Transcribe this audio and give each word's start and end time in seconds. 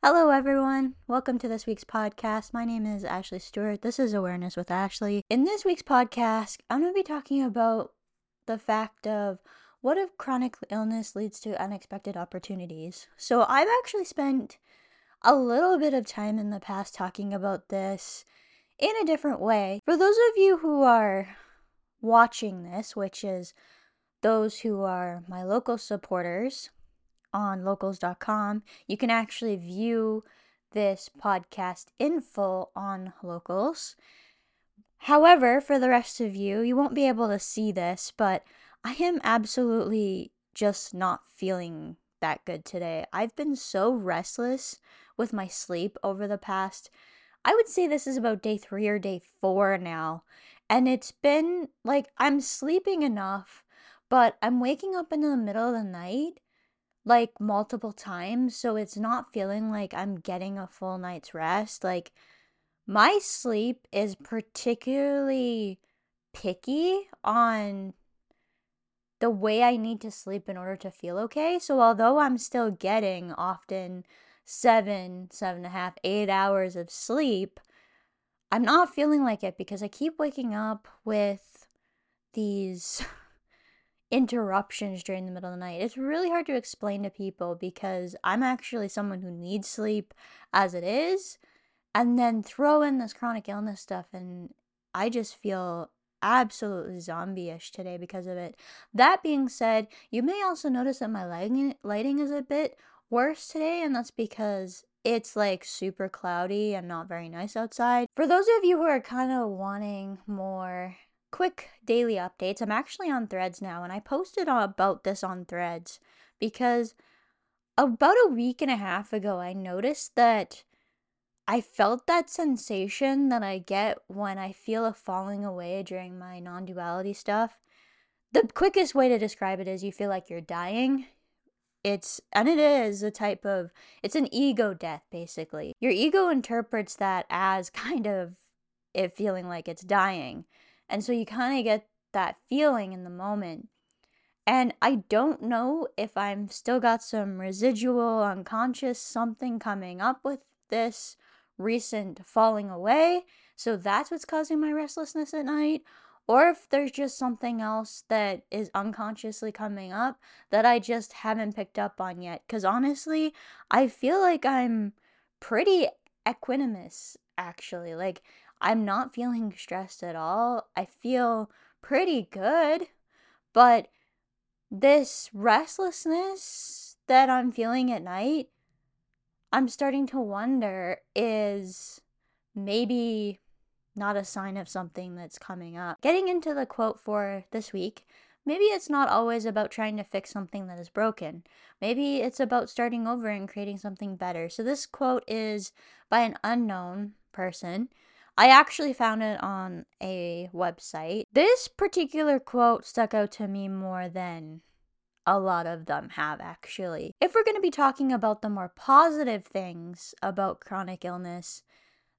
Hello, 0.00 0.30
everyone. 0.30 0.94
Welcome 1.08 1.40
to 1.40 1.48
this 1.48 1.66
week's 1.66 1.82
podcast. 1.82 2.54
My 2.54 2.64
name 2.64 2.86
is 2.86 3.02
Ashley 3.02 3.40
Stuart. 3.40 3.82
This 3.82 3.98
is 3.98 4.14
Awareness 4.14 4.56
with 4.56 4.70
Ashley. 4.70 5.24
In 5.28 5.42
this 5.42 5.64
week's 5.64 5.82
podcast, 5.82 6.58
I'm 6.70 6.82
going 6.82 6.92
to 6.92 6.96
be 6.96 7.02
talking 7.02 7.42
about 7.42 7.94
the 8.46 8.58
fact 8.58 9.08
of 9.08 9.40
what 9.80 9.98
if 9.98 10.16
chronic 10.16 10.54
illness 10.70 11.16
leads 11.16 11.40
to 11.40 11.60
unexpected 11.60 12.16
opportunities. 12.16 13.08
So, 13.16 13.44
I've 13.48 13.66
actually 13.80 14.04
spent 14.04 14.58
a 15.22 15.34
little 15.34 15.80
bit 15.80 15.94
of 15.94 16.06
time 16.06 16.38
in 16.38 16.50
the 16.50 16.60
past 16.60 16.94
talking 16.94 17.34
about 17.34 17.68
this 17.68 18.24
in 18.78 18.92
a 19.02 19.04
different 19.04 19.40
way. 19.40 19.80
For 19.84 19.96
those 19.96 20.16
of 20.30 20.36
you 20.36 20.58
who 20.58 20.82
are 20.82 21.36
watching 22.00 22.62
this, 22.62 22.94
which 22.94 23.24
is 23.24 23.52
those 24.22 24.60
who 24.60 24.80
are 24.82 25.24
my 25.26 25.42
local 25.42 25.76
supporters, 25.76 26.70
on 27.32 27.64
locals.com. 27.64 28.62
You 28.86 28.96
can 28.96 29.10
actually 29.10 29.56
view 29.56 30.24
this 30.72 31.10
podcast 31.22 31.86
in 31.98 32.20
full 32.20 32.70
on 32.76 33.12
locals. 33.22 33.96
However, 35.02 35.60
for 35.60 35.78
the 35.78 35.88
rest 35.88 36.20
of 36.20 36.34
you, 36.34 36.60
you 36.60 36.76
won't 36.76 36.94
be 36.94 37.06
able 37.06 37.28
to 37.28 37.38
see 37.38 37.72
this, 37.72 38.12
but 38.16 38.42
I 38.84 38.92
am 39.00 39.20
absolutely 39.22 40.32
just 40.54 40.92
not 40.92 41.20
feeling 41.26 41.96
that 42.20 42.44
good 42.44 42.64
today. 42.64 43.06
I've 43.12 43.34
been 43.36 43.54
so 43.56 43.92
restless 43.92 44.80
with 45.16 45.32
my 45.32 45.46
sleep 45.48 45.96
over 46.02 46.26
the 46.26 46.38
past, 46.38 46.90
I 47.44 47.54
would 47.54 47.68
say 47.68 47.86
this 47.86 48.06
is 48.06 48.16
about 48.16 48.42
day 48.42 48.56
three 48.56 48.88
or 48.88 48.98
day 48.98 49.20
four 49.40 49.78
now. 49.78 50.22
And 50.70 50.88
it's 50.88 51.12
been 51.12 51.68
like 51.84 52.08
I'm 52.18 52.40
sleeping 52.40 53.02
enough, 53.02 53.64
but 54.08 54.36
I'm 54.42 54.60
waking 54.60 54.94
up 54.94 55.12
in 55.12 55.20
the 55.20 55.36
middle 55.36 55.68
of 55.68 55.74
the 55.74 55.84
night 55.84 56.40
like 57.08 57.40
multiple 57.40 57.92
times, 57.92 58.54
so 58.54 58.76
it's 58.76 58.96
not 58.96 59.32
feeling 59.32 59.70
like 59.70 59.94
I'm 59.94 60.16
getting 60.16 60.58
a 60.58 60.66
full 60.66 60.98
night's 60.98 61.34
rest. 61.34 61.82
Like 61.82 62.12
my 62.86 63.18
sleep 63.22 63.88
is 63.92 64.14
particularly 64.14 65.78
picky 66.32 67.08
on 67.24 67.94
the 69.20 69.30
way 69.30 69.62
I 69.62 69.76
need 69.76 70.00
to 70.02 70.10
sleep 70.10 70.48
in 70.48 70.56
order 70.56 70.76
to 70.76 70.90
feel 70.90 71.18
okay. 71.18 71.58
So 71.58 71.80
although 71.80 72.18
I'm 72.18 72.38
still 72.38 72.70
getting 72.70 73.32
often 73.32 74.04
seven, 74.44 75.28
seven 75.32 75.58
and 75.58 75.66
a 75.66 75.70
half, 75.70 75.94
eight 76.04 76.30
hours 76.30 76.76
of 76.76 76.90
sleep, 76.90 77.58
I'm 78.52 78.62
not 78.62 78.94
feeling 78.94 79.24
like 79.24 79.42
it 79.42 79.58
because 79.58 79.82
I 79.82 79.88
keep 79.88 80.18
waking 80.18 80.54
up 80.54 80.88
with 81.04 81.66
these 82.34 83.02
interruptions 84.10 85.02
during 85.02 85.26
the 85.26 85.32
middle 85.32 85.50
of 85.50 85.54
the 85.54 85.60
night. 85.60 85.80
It's 85.80 85.96
really 85.96 86.28
hard 86.28 86.46
to 86.46 86.56
explain 86.56 87.02
to 87.02 87.10
people 87.10 87.54
because 87.54 88.16
I'm 88.24 88.42
actually 88.42 88.88
someone 88.88 89.22
who 89.22 89.30
needs 89.30 89.68
sleep 89.68 90.14
as 90.52 90.74
it 90.74 90.84
is. 90.84 91.38
And 91.94 92.18
then 92.18 92.42
throw 92.42 92.82
in 92.82 92.98
this 92.98 93.14
chronic 93.14 93.48
illness 93.48 93.80
stuff, 93.80 94.06
and 94.12 94.52
I 94.94 95.08
just 95.08 95.34
feel 95.34 95.90
absolutely 96.22 97.00
zombie-ish 97.00 97.72
today 97.72 97.96
because 97.96 98.26
of 98.26 98.36
it. 98.36 98.56
That 98.92 99.22
being 99.22 99.48
said, 99.48 99.88
you 100.10 100.22
may 100.22 100.40
also 100.44 100.68
notice 100.68 100.98
that 100.98 101.10
my 101.10 101.24
lighting 101.24 101.74
lighting 101.82 102.18
is 102.20 102.30
a 102.30 102.42
bit 102.42 102.78
worse 103.10 103.48
today, 103.48 103.82
and 103.82 103.96
that's 103.96 104.12
because 104.12 104.84
it's 105.02 105.34
like 105.34 105.64
super 105.64 106.08
cloudy 106.10 106.74
and 106.74 106.86
not 106.86 107.08
very 107.08 107.28
nice 107.28 107.56
outside. 107.56 108.06
For 108.14 108.26
those 108.26 108.46
of 108.58 108.64
you 108.64 108.76
who 108.76 108.84
are 108.84 109.00
kind 109.00 109.32
of 109.32 109.48
wanting 109.48 110.18
more 110.26 110.94
quick 111.30 111.70
daily 111.84 112.14
updates. 112.14 112.60
I'm 112.60 112.72
actually 112.72 113.10
on 113.10 113.26
threads 113.26 113.62
now, 113.62 113.82
and 113.82 113.92
I 113.92 114.00
posted 114.00 114.48
about 114.48 115.04
this 115.04 115.22
on 115.22 115.44
threads 115.44 116.00
because 116.38 116.94
about 117.76 118.16
a 118.26 118.32
week 118.32 118.60
and 118.60 118.70
a 118.70 118.76
half 118.76 119.12
ago, 119.12 119.38
I 119.38 119.52
noticed 119.52 120.16
that 120.16 120.64
I 121.46 121.60
felt 121.62 122.06
that 122.06 122.28
sensation 122.28 123.30
that 123.30 123.42
I 123.42 123.58
get 123.58 123.98
when 124.06 124.36
I 124.36 124.52
feel 124.52 124.84
a 124.84 124.92
falling 124.92 125.44
away 125.44 125.82
during 125.82 126.18
my 126.18 126.40
non 126.40 126.66
duality 126.66 127.14
stuff. 127.14 127.58
The 128.32 128.48
quickest 128.52 128.94
way 128.94 129.08
to 129.08 129.18
describe 129.18 129.58
it 129.58 129.68
is 129.68 129.82
you 129.82 129.92
feel 129.92 130.10
like 130.10 130.28
you're 130.28 130.42
dying. 130.42 131.06
It's, 131.82 132.20
and 132.32 132.48
it 132.48 132.58
is 132.58 133.02
a 133.02 133.10
type 133.10 133.46
of, 133.46 133.70
it's 134.02 134.16
an 134.16 134.28
ego 134.34 134.74
death 134.74 135.04
basically. 135.10 135.72
Your 135.80 135.92
ego 135.92 136.28
interprets 136.28 136.96
that 136.96 137.24
as 137.30 137.70
kind 137.70 138.06
of 138.06 138.36
it 138.92 139.16
feeling 139.16 139.48
like 139.48 139.68
it's 139.68 139.82
dying. 139.82 140.44
And 140.88 141.04
so 141.04 141.12
you 141.12 141.26
kind 141.26 141.58
of 141.58 141.64
get 141.64 141.86
that 142.12 142.36
feeling 142.48 142.92
in 142.92 143.04
the 143.04 143.10
moment. 143.10 143.68
And 144.46 144.72
I 144.80 145.02
don't 145.10 145.42
know 145.42 145.88
if 145.96 146.16
I'm 146.16 146.48
still 146.48 146.80
got 146.80 147.02
some 147.02 147.38
residual 147.38 148.22
unconscious 148.22 148.98
something 148.98 149.58
coming 149.58 150.00
up 150.00 150.20
with 150.24 150.40
this 150.70 151.16
recent 151.58 152.24
falling 152.24 152.70
away. 152.70 153.24
So 153.56 153.76
that's 153.76 154.10
what's 154.10 154.24
causing 154.24 154.60
my 154.60 154.72
restlessness 154.72 155.34
at 155.34 155.44
night. 155.44 155.82
Or 156.26 156.48
if 156.48 156.68
there's 156.68 156.90
just 156.90 157.18
something 157.18 157.60
else 157.60 158.04
that 158.08 158.42
is 158.50 158.70
unconsciously 158.74 159.50
coming 159.50 159.92
up 159.92 160.18
that 160.50 160.64
I 160.64 160.78
just 160.78 161.12
haven't 161.14 161.56
picked 161.56 161.78
up 161.78 162.00
on 162.00 162.20
yet. 162.22 162.42
Because 162.46 162.64
honestly, 162.64 163.34
I 163.70 163.88
feel 163.88 164.20
like 164.20 164.46
I'm 164.46 164.92
pretty 165.40 165.88
equanimous, 166.26 167.16
actually. 167.36 167.94
Like, 167.94 168.22
I'm 168.60 168.84
not 168.84 169.14
feeling 169.14 169.54
stressed 169.56 170.02
at 170.02 170.16
all. 170.16 170.68
I 170.76 170.84
feel 170.84 171.50
pretty 171.82 172.28
good, 172.30 172.88
but 173.52 173.88
this 174.70 175.30
restlessness 175.32 176.96
that 177.06 177.30
I'm 177.30 177.52
feeling 177.52 177.90
at 177.90 178.02
night, 178.02 178.48
I'm 179.52 179.68
starting 179.68 180.06
to 180.08 180.20
wonder 180.20 180.98
is 181.14 182.00
maybe 182.54 183.40
not 183.96 184.16
a 184.16 184.24
sign 184.24 184.56
of 184.56 184.68
something 184.68 185.16
that's 185.16 185.38
coming 185.38 185.76
up. 185.76 186.00
Getting 186.00 186.28
into 186.28 186.54
the 186.54 186.66
quote 186.66 187.00
for 187.00 187.44
this 187.50 187.72
week, 187.72 188.06
maybe 188.44 188.64
it's 188.64 188.90
not 188.90 189.08
always 189.08 189.44
about 189.44 189.70
trying 189.70 189.96
to 189.96 190.04
fix 190.04 190.30
something 190.30 190.66
that 190.66 190.78
is 190.78 190.88
broken. 190.88 191.44
Maybe 191.80 192.18
it's 192.18 192.40
about 192.40 192.70
starting 192.70 193.06
over 193.06 193.28
and 193.28 193.48
creating 193.48 193.78
something 193.78 194.16
better. 194.16 194.48
So 194.48 194.62
this 194.62 194.86
quote 194.86 195.24
is 195.26 195.72
by 196.10 196.20
an 196.20 196.36
unknown 196.44 197.12
person 197.32 197.88
I 198.38 198.50
actually 198.50 198.92
found 198.92 199.24
it 199.24 199.42
on 199.42 199.84
a 200.00 200.48
website. 200.54 201.24
This 201.32 201.66
particular 201.66 202.38
quote 202.38 202.86
stuck 202.86 203.12
out 203.12 203.32
to 203.32 203.48
me 203.48 203.66
more 203.66 204.08
than 204.08 204.60
a 205.26 205.40
lot 205.40 205.66
of 205.66 205.86
them 205.86 206.10
have 206.10 206.40
actually. 206.40 207.16
If 207.20 207.34
we're 207.34 207.42
going 207.42 207.56
to 207.56 207.60
be 207.60 207.72
talking 207.72 208.12
about 208.12 208.40
the 208.40 208.48
more 208.48 208.72
positive 208.76 209.44
things 209.44 210.14
about 210.22 210.60
chronic 210.60 211.04
illness, 211.04 211.64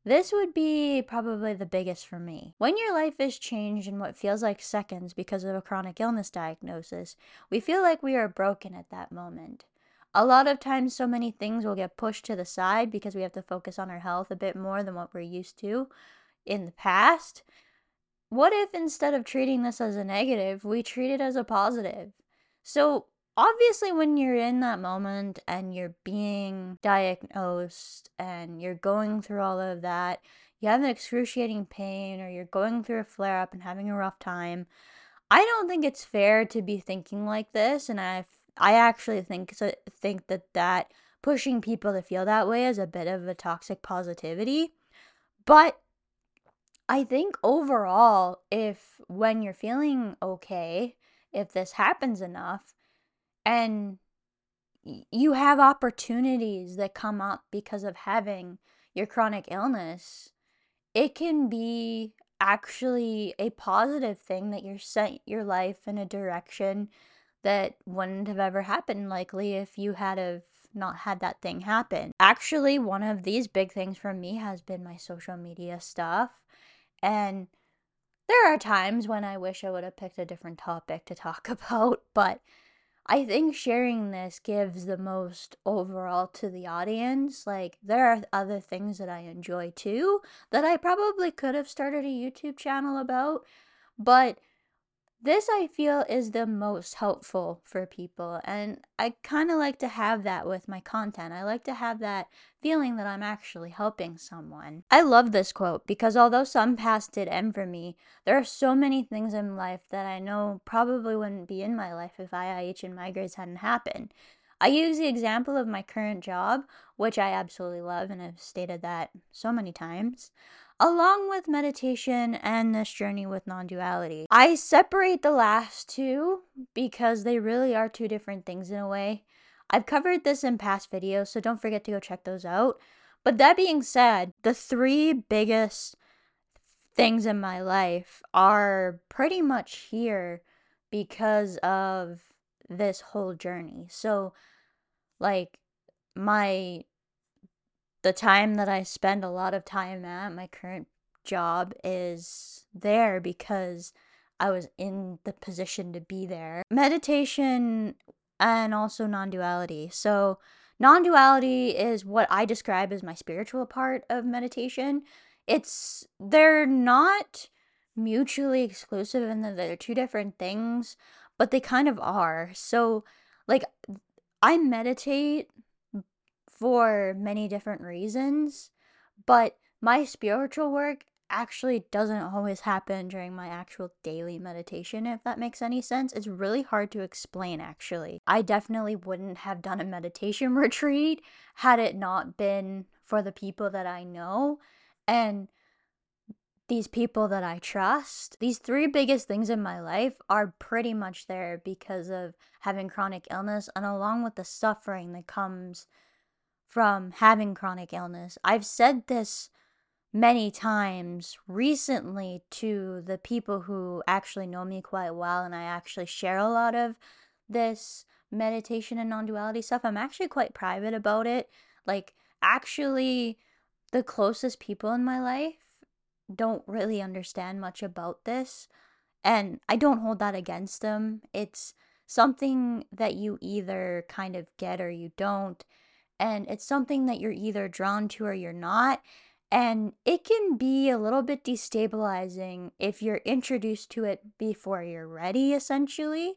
this 0.03 0.34
would 0.34 0.53
be 0.53 1.02
probably 1.02 1.53
the 1.53 1.66
biggest 1.66 2.06
for 2.06 2.19
me. 2.19 2.53
When 2.58 2.78
your 2.78 2.94
life 2.94 3.18
is 3.22 3.40
changed 3.40 3.88
in 3.88 3.97
what 3.97 4.18
feels 4.18 4.44
like 4.44 4.62
seconds 4.62 5.13
because 5.13 5.46
of 5.46 5.56
a 5.56 5.62
chronic 5.62 6.02
illness 6.02 6.29
diagnosis, 6.29 7.16
we 7.50 7.62
feel 7.62 7.81
like 7.81 8.03
we 8.03 8.18
are 8.18 8.28
broken 8.28 8.75
at 8.75 8.90
that 8.90 9.13
moment. 9.13 9.63
A 10.14 10.25
lot 10.25 10.47
of 10.47 10.59
times, 10.59 10.96
so 10.96 11.06
many 11.06 11.31
things 11.31 11.66
will 11.66 11.75
get 11.75 11.97
pushed 11.97 12.25
to 12.25 12.36
the 12.36 12.46
side 12.46 12.90
because 12.90 13.16
we 13.16 13.22
have 13.22 13.34
to 13.34 13.42
focus 13.42 13.78
on 13.78 13.92
our 13.92 14.00
health 14.00 14.31
a 14.31 14.36
bit 14.36 14.56
more 14.56 14.81
than 14.81 14.96
what 14.96 15.14
we're 15.14 15.22
used 15.22 15.59
to 15.59 15.88
in 16.46 16.66
the 16.66 16.72
past. 16.72 17.44
What 18.30 18.53
if 18.53 18.74
instead 18.74 19.14
of 19.14 19.24
treating 19.24 19.64
this 19.64 19.80
as 19.80 19.96
a 19.96 20.03
negative, 20.03 20.64
we 20.64 20.81
treat 20.81 21.12
it 21.12 21.22
as 21.22 21.36
a 21.36 21.44
positive? 21.44 22.12
So, 22.64 23.06
obviously, 23.38 23.92
when 23.92 24.18
you're 24.18 24.36
in 24.36 24.59
that 24.62 24.80
moment 24.80 25.40
and 25.47 25.74
you're 25.75 25.96
being 26.03 26.80
diagnosed 26.81 28.09
and 28.18 28.59
you're 28.62 28.76
going 28.76 29.22
through 29.22 29.41
all 29.41 29.59
of 29.59 29.81
that, 29.81 30.22
you 30.59 30.70
have 30.70 30.81
an 30.81 30.90
excruciating 30.90 31.66
pain 31.66 32.20
or 32.20 32.30
you're 32.30 32.46
going 32.46 32.84
through 32.84 33.00
a 33.00 33.03
flare 33.03 33.40
up 33.40 33.53
and 33.53 33.64
having 33.64 33.90
a 33.90 33.96
rough 33.96 34.20
time. 34.20 34.66
I 35.31 35.46
don't 35.46 35.68
think 35.68 35.86
it's 35.86 36.03
fair 36.03 36.46
to 36.46 36.62
be 36.62 36.80
thinking 36.80 37.26
like 37.26 37.52
this, 37.53 37.90
and 37.90 38.02
I 38.02 38.26
I 38.59 38.74
actually 38.74 39.22
think 39.22 39.56
think 40.00 40.28
that 40.28 40.53
that 40.53 40.92
pushing 41.22 41.62
people 41.62 41.94
to 41.94 42.02
feel 42.02 42.25
that 42.25 42.47
way 42.47 42.66
is 42.66 42.78
a 42.78 42.88
bit 42.88 43.08
of 43.08 43.28
a 43.28 43.34
toxic 43.34 43.82
positivity. 43.82 44.73
But 45.46 45.79
I 46.88 47.03
think 47.03 47.38
overall, 47.44 48.41
if 48.52 49.00
when 49.08 49.41
you're 49.41 49.53
feeling 49.53 50.16
okay, 50.22 50.96
if 51.32 51.53
this 51.53 51.73
happens 51.73 52.22
enough 52.22 52.73
and 53.46 54.00
you 54.84 55.34
have 55.34 55.59
opportunities 55.59 56.78
that 56.78 56.94
come 56.94 57.22
up 57.22 57.44
because 57.52 57.84
of 57.84 57.96
having 57.96 58.58
your 58.94 59.05
chronic 59.05 59.46
illness, 59.50 60.32
it 60.94 61.16
can 61.16 61.47
be 61.47 62.14
actually 62.41 63.35
a 63.38 63.50
positive 63.52 64.17
thing 64.17 64.50
that 64.50 64.64
you're 64.64 64.79
set 64.79 65.20
your 65.26 65.44
life 65.44 65.88
in 65.88 65.97
a 65.97 66.05
direction 66.05 66.90
that 67.44 67.76
wouldn't 67.86 68.28
have 68.28 68.40
ever 68.40 68.64
happened 68.64 69.09
likely 69.09 69.53
if 69.53 69.78
you 69.78 69.94
had 69.94 70.18
have 70.18 70.44
not 70.74 70.97
had 70.97 71.20
that 71.20 71.41
thing 71.41 71.62
happen. 71.62 72.12
Actually, 72.20 72.78
one 72.78 73.03
of 73.03 73.24
these 73.24 73.47
big 73.47 73.72
things 73.72 73.97
for 73.97 74.14
me 74.14 74.36
has 74.36 74.62
been 74.62 74.84
my 74.84 74.96
social 74.96 75.38
media 75.38 75.80
stuff. 75.80 76.32
And 77.02 77.47
there 78.28 78.53
are 78.53 78.58
times 78.58 79.08
when 79.08 79.24
I 79.24 79.38
wish 79.38 79.64
I 79.64 79.72
would 79.72 79.84
have 79.84 79.97
picked 79.97 80.20
a 80.20 80.26
different 80.26 80.59
topic 80.59 81.06
to 81.06 81.16
talk 81.16 81.50
about, 81.68 82.03
but 82.14 82.41
I 83.08 83.26
think 83.26 83.56
sharing 83.56 84.12
this 84.12 84.40
gives 84.40 84.86
the 84.86 84.97
most 84.97 85.58
overall 85.66 86.28
to 86.28 86.50
the 86.50 86.68
audience. 86.68 87.47
Like, 87.47 87.78
there 87.82 88.06
are 88.06 88.22
other 88.32 88.59
things 88.59 89.00
that 89.00 89.09
I 89.09 89.22
enjoy 89.22 89.72
too 89.76 90.22
that 90.52 90.64
I 90.64 90.78
probably 90.78 91.32
could 91.32 91.56
have 91.56 91.68
started 91.68 92.06
a 92.06 92.08
YouTube 92.08 92.58
channel 92.58 93.00
about, 93.00 93.46
but 93.97 94.38
this 95.21 95.49
I 95.51 95.67
feel 95.67 96.05
is 96.07 96.31
the 96.31 96.45
most 96.45 96.95
helpful 96.95 97.61
for 97.63 97.85
people, 97.85 98.39
and 98.45 98.79
I 98.97 99.16
kind 99.21 99.51
of 99.51 99.57
like 99.57 99.77
to 99.79 99.87
have 99.89 100.23
that 100.23 100.47
with 100.47 100.67
my 100.67 100.79
content. 100.79 101.33
I 101.33 101.43
like 101.43 101.63
to 101.66 101.73
have 101.73 101.99
that 101.99 102.27
feeling 102.61 102.95
that 102.95 103.07
I'm 103.07 103.23
actually 103.23 103.71
helping 103.71 104.17
someone. 104.17 104.83
I 104.89 105.01
love 105.01 105.31
this 105.31 105.51
quote 105.51 105.85
because 105.85 106.16
although 106.16 106.45
some 106.45 106.75
past 106.77 107.11
did 107.11 107.27
end 107.27 107.53
for 107.53 107.66
me, 107.66 107.97
there 108.25 108.37
are 108.37 108.45
so 108.45 108.73
many 108.73 109.03
things 109.03 109.33
in 109.33 109.57
life 109.57 109.81
that 109.89 110.05
I 110.05 110.19
know 110.19 110.61
probably 110.63 111.16
wouldn't 111.16 111.47
be 111.47 111.61
in 111.61 111.75
my 111.75 111.93
life 111.93 112.13
if 112.17 112.31
IIH 112.31 112.83
and 112.83 112.97
migraines 112.97 113.35
hadn't 113.35 113.57
happened. 113.57 114.13
I 114.61 114.67
use 114.67 114.97
the 114.97 115.07
example 115.07 115.55
of 115.55 115.67
my 115.67 115.81
current 115.81 116.21
job, 116.21 116.63
which 116.97 117.17
I 117.17 117.31
absolutely 117.31 117.81
love, 117.81 118.09
and 118.09 118.21
I've 118.21 118.39
stated 118.39 118.81
that 118.81 119.11
so 119.31 119.51
many 119.51 119.71
times 119.71 120.31
along 120.79 121.29
with 121.29 121.47
meditation 121.47 122.35
and 122.35 122.73
this 122.73 122.91
journey 122.91 123.26
with 123.26 123.47
non 123.47 123.67
duality. 123.67 124.26
I 124.31 124.55
separate 124.55 125.22
the 125.22 125.31
last 125.31 125.90
two 125.90 126.41
because 126.73 127.23
they 127.23 127.40
really 127.40 127.76
are 127.76 127.90
two 127.90 128.08
different 128.08 128.46
things 128.46 128.72
in 128.72 128.78
a 128.79 128.87
way. 128.87 129.23
I've 129.70 129.85
covered 129.85 130.23
this 130.23 130.43
in 130.43 130.58
past 130.58 130.91
videos, 130.91 131.28
so 131.28 131.40
don't 131.40 131.61
forget 131.61 131.84
to 131.85 131.91
go 131.91 131.99
check 131.99 132.23
those 132.23 132.46
out. 132.46 132.79
But 133.23 133.37
that 133.37 133.58
being 133.58 133.84
said, 133.84 134.34
the 134.43 134.53
three 134.53 135.14
biggest 135.14 135.96
things 136.96 137.26
in 137.26 137.40
my 137.40 137.61
life 137.61 138.22
are 138.34 138.99
pretty 139.09 139.41
much 139.41 139.87
here 139.91 140.41
because 140.90 141.58
of 141.58 142.22
this 142.67 143.02
whole 143.02 143.34
journey. 143.34 143.87
So, 143.90 144.34
like, 145.20 145.59
my 146.16 146.84
the 148.01 148.13
time 148.13 148.55
that 148.55 148.69
I 148.69 148.84
spend 148.84 149.23
a 149.23 149.29
lot 149.29 149.53
of 149.53 149.66
time 149.66 150.05
at 150.05 150.34
my 150.34 150.47
current 150.47 150.87
job 151.23 151.73
is 151.84 152.66
there 152.73 153.19
because 153.19 153.93
I 154.40 154.51
was 154.51 154.67
in 154.78 155.19
the 155.25 155.34
position 155.34 155.91
to 155.93 156.01
be 156.01 156.25
there. 156.25 156.63
Meditation 156.72 157.96
and 158.40 158.73
also 158.73 159.05
non 159.05 159.29
duality. 159.29 159.90
So, 159.91 160.40
non 160.79 161.03
duality 161.03 161.72
is 161.72 162.05
what 162.05 162.28
I 162.29 162.46
describe 162.46 162.93
as 162.93 163.03
my 163.03 163.13
spiritual 163.13 163.66
part 163.66 164.05
of 164.09 164.25
meditation. 164.25 165.03
It's, 165.45 166.07
they're 166.19 166.66
not 166.66 167.49
mutually 167.95 168.63
exclusive 168.63 169.28
and 169.28 169.43
they're 169.43 169.75
two 169.75 169.95
different 169.95 170.37
things, 170.37 170.95
but 171.37 171.52
they 171.52 171.59
kind 171.59 171.90
of 171.90 171.99
are. 171.99 172.52
So, 172.53 173.03
like, 173.47 173.63
I 174.41 174.57
meditate 174.57 175.49
for 176.59 177.16
many 177.17 177.47
different 177.47 177.82
reasons, 177.82 178.72
but 179.26 179.58
my 179.82 180.03
spiritual 180.03 180.72
work 180.72 181.06
actually 181.29 181.85
doesn't 181.91 182.22
always 182.22 182.61
happen 182.61 183.08
during 183.08 183.35
my 183.35 183.47
actual 183.47 183.91
daily 184.03 184.40
meditation, 184.40 185.06
if 185.06 185.23
that 185.23 185.40
makes 185.40 185.61
any 185.61 185.82
sense. 185.82 186.11
It's 186.14 186.28
really 186.28 186.64
hard 186.64 186.91
to 186.91 187.02
explain, 187.02 187.61
actually. 187.61 188.22
I 188.26 188.41
definitely 188.41 188.96
wouldn't 188.96 189.40
have 189.40 189.61
done 189.61 189.79
a 189.79 189.85
meditation 189.85 190.56
retreat 190.56 191.22
had 191.56 191.79
it 191.79 191.96
not 191.96 192.35
been 192.35 192.85
for 193.02 193.22
the 193.22 193.32
people 193.32 193.70
that 193.70 193.85
I 193.85 194.03
know 194.03 194.59
and 195.08 195.47
these 196.67 196.88
people 196.88 197.28
that 197.28 197.44
I 197.44 197.58
trust. 197.59 198.38
These 198.40 198.59
three 198.59 198.85
biggest 198.88 199.28
things 199.28 199.50
in 199.50 199.62
my 199.62 199.82
life 199.82 200.22
are 200.29 200.53
pretty 200.59 200.94
much 200.94 201.28
there 201.28 201.62
because 201.64 202.09
of 202.09 202.35
having 202.62 202.90
chronic 202.90 203.28
illness 203.32 203.70
and 203.76 203.85
along 203.85 204.23
with 204.23 204.35
the 204.35 204.44
suffering 204.44 205.14
that 205.14 205.26
comes 205.26 205.88
from 206.69 207.11
having 207.16 207.55
chronic 207.55 207.91
illness. 207.91 208.37
I've 208.43 208.66
said 208.66 209.07
this 209.07 209.49
many 210.13 210.51
times 210.51 211.35
recently 211.47 212.43
to 212.51 213.01
the 213.01 213.17
people 213.17 213.61
who 213.61 214.03
actually 214.07 214.45
know 214.45 214.63
me 214.63 214.79
quite 214.79 215.11
well, 215.11 215.43
and 215.43 215.55
I 215.55 215.63
actually 215.63 216.05
share 216.05 216.37
a 216.37 216.47
lot 216.47 216.75
of 216.75 216.95
this 217.49 218.05
meditation 218.31 218.99
and 218.99 219.09
non 219.09 219.25
duality 219.25 219.63
stuff. 219.63 219.81
I'm 219.83 219.97
actually 219.97 220.27
quite 220.27 220.53
private 220.53 220.93
about 220.93 221.25
it. 221.25 221.49
Like, 221.87 222.13
actually, 222.43 223.39
the 223.91 224.03
closest 224.03 224.59
people 224.59 224.91
in 224.91 225.03
my 225.03 225.19
life 225.19 225.55
don't 226.33 226.61
really 226.67 227.01
understand 227.01 227.59
much 227.59 227.81
about 227.81 228.25
this, 228.25 228.67
and 229.23 229.59
I 229.67 229.75
don't 229.75 230.01
hold 230.01 230.19
that 230.19 230.35
against 230.35 230.81
them. 230.81 231.23
It's 231.33 231.73
something 232.05 232.85
that 232.91 233.16
you 233.16 233.39
either 233.41 234.05
kind 234.07 234.35
of 234.35 234.45
get 234.57 234.79
or 234.79 234.91
you 234.91 235.11
don't 235.17 235.66
and 236.19 236.47
it's 236.49 236.66
something 236.66 237.05
that 237.05 237.19
you're 237.19 237.31
either 237.31 237.67
drawn 237.67 238.07
to 238.09 238.25
or 238.25 238.33
you're 238.33 238.53
not. 238.53 239.01
And 239.51 239.93
it 240.05 240.23
can 240.23 240.57
be 240.57 240.89
a 240.89 240.97
little 240.97 241.23
bit 241.23 241.43
destabilizing 241.43 242.71
if 242.77 243.01
you're 243.01 243.21
introduced 243.25 243.89
to 243.91 244.03
it 244.03 244.21
before 244.37 244.83
you're 244.83 245.07
ready, 245.07 245.53
essentially. 245.53 246.35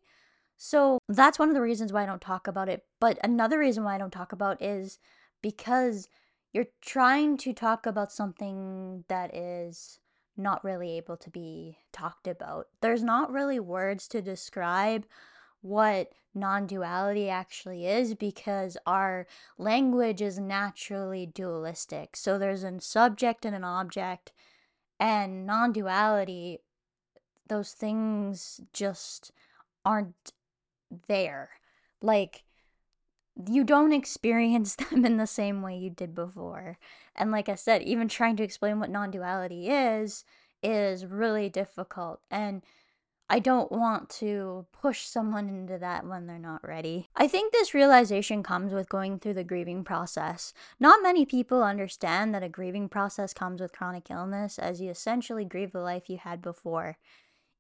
So 0.57 0.99
that's 1.09 1.39
one 1.39 1.49
of 1.49 1.55
the 1.55 1.61
reasons 1.61 1.93
why 1.93 2.05
I 2.05 2.07
don't 2.07 2.23
talk 2.23 2.47
about 2.47 2.69
it. 2.69 2.85
But 3.01 3.19
another 3.23 3.59
reason 3.59 3.85
why 3.85 3.97
I 3.97 3.99
don't 3.99 4.13
talk 4.13 4.33
about 4.33 4.63
is 4.63 4.99
because 5.43 6.09
you're 6.53 6.69
trying 6.81 7.37
to 7.39 7.53
talk 7.53 7.85
about 7.85 8.13
something 8.13 9.05
that 9.09 9.35
is 9.35 9.99
not 10.37 10.65
really 10.65 10.97
able 10.97 11.17
to 11.19 11.31
be 11.31 11.79
talked 11.93 12.27
about. 12.27 12.69
There's 12.81 13.03
not 13.03 13.31
really 13.31 13.61
words 13.61 14.09
to 14.09 14.23
describe 14.23 15.05
what 15.63 16.13
non 16.35 16.67
duality 16.67 17.29
actually 17.29 17.87
is 17.87 18.15
because 18.15 18.77
our 18.87 19.27
language 19.59 20.21
is 20.21 20.39
naturally 20.39 21.27
dualistic. 21.27 22.17
So 22.17 22.39
there's 22.39 22.65
a 22.65 22.81
subject 22.81 23.45
and 23.45 23.55
an 23.55 23.65
object, 23.65 24.33
and 25.01 25.47
non 25.47 25.73
duality, 25.73 26.59
those 27.49 27.73
things 27.73 28.61
just 28.73 29.33
aren't 29.85 30.33
there. 31.07 31.51
Like, 32.01 32.45
you 33.49 33.65
don't 33.65 33.93
experience 33.93 34.75
them 34.91 35.05
in 35.05 35.17
the 35.17 35.27
same 35.27 35.63
way 35.63 35.77
you 35.77 35.91
did 35.91 36.15
before. 36.15 36.79
And 37.15 37.31
like 37.31 37.49
I 37.49 37.55
said, 37.55 37.83
even 37.83 38.09
trying 38.09 38.37
to 38.37 38.43
explain 38.43 38.81
what 38.81 38.91
non 38.91 39.11
duality 39.11 39.69
is, 39.69 40.25
is 40.63 41.07
really 41.07 41.49
difficult. 41.49 42.21
And 42.31 42.63
I 43.33 43.39
don't 43.39 43.73
want 43.73 44.11
to 44.21 44.67
push 44.73 45.07
someone 45.07 45.49
into 45.49 45.79
that 45.79 46.07
when 46.07 46.27
they're 46.27 46.39
not 46.39 46.69
ready. 46.69 47.09
I 47.17 47.27
think 47.29 47.51
this 47.51 47.73
realization 47.73 48.43
comes 48.43 48.75
with 48.75 48.91
going 48.91 49.19
through 49.19 49.33
the 49.33 49.43
grieving 49.43 49.85
process. 49.85 50.53
Not 50.79 51.03
many 51.03 51.25
people 51.25 51.63
understand 51.63 52.35
that 52.35 52.43
a 52.43 52.51
grieving 52.51 52.91
process 52.91 53.33
comes 53.33 53.63
with 53.63 53.73
chronic 53.73 54.11
illness, 54.11 54.59
as 54.59 54.83
you 54.83 54.91
essentially 54.91 55.47
grieve 55.47 55.73
the 55.73 55.81
life 55.81 56.11
you 56.11 56.19
had 56.19 56.43
before. 56.43 56.99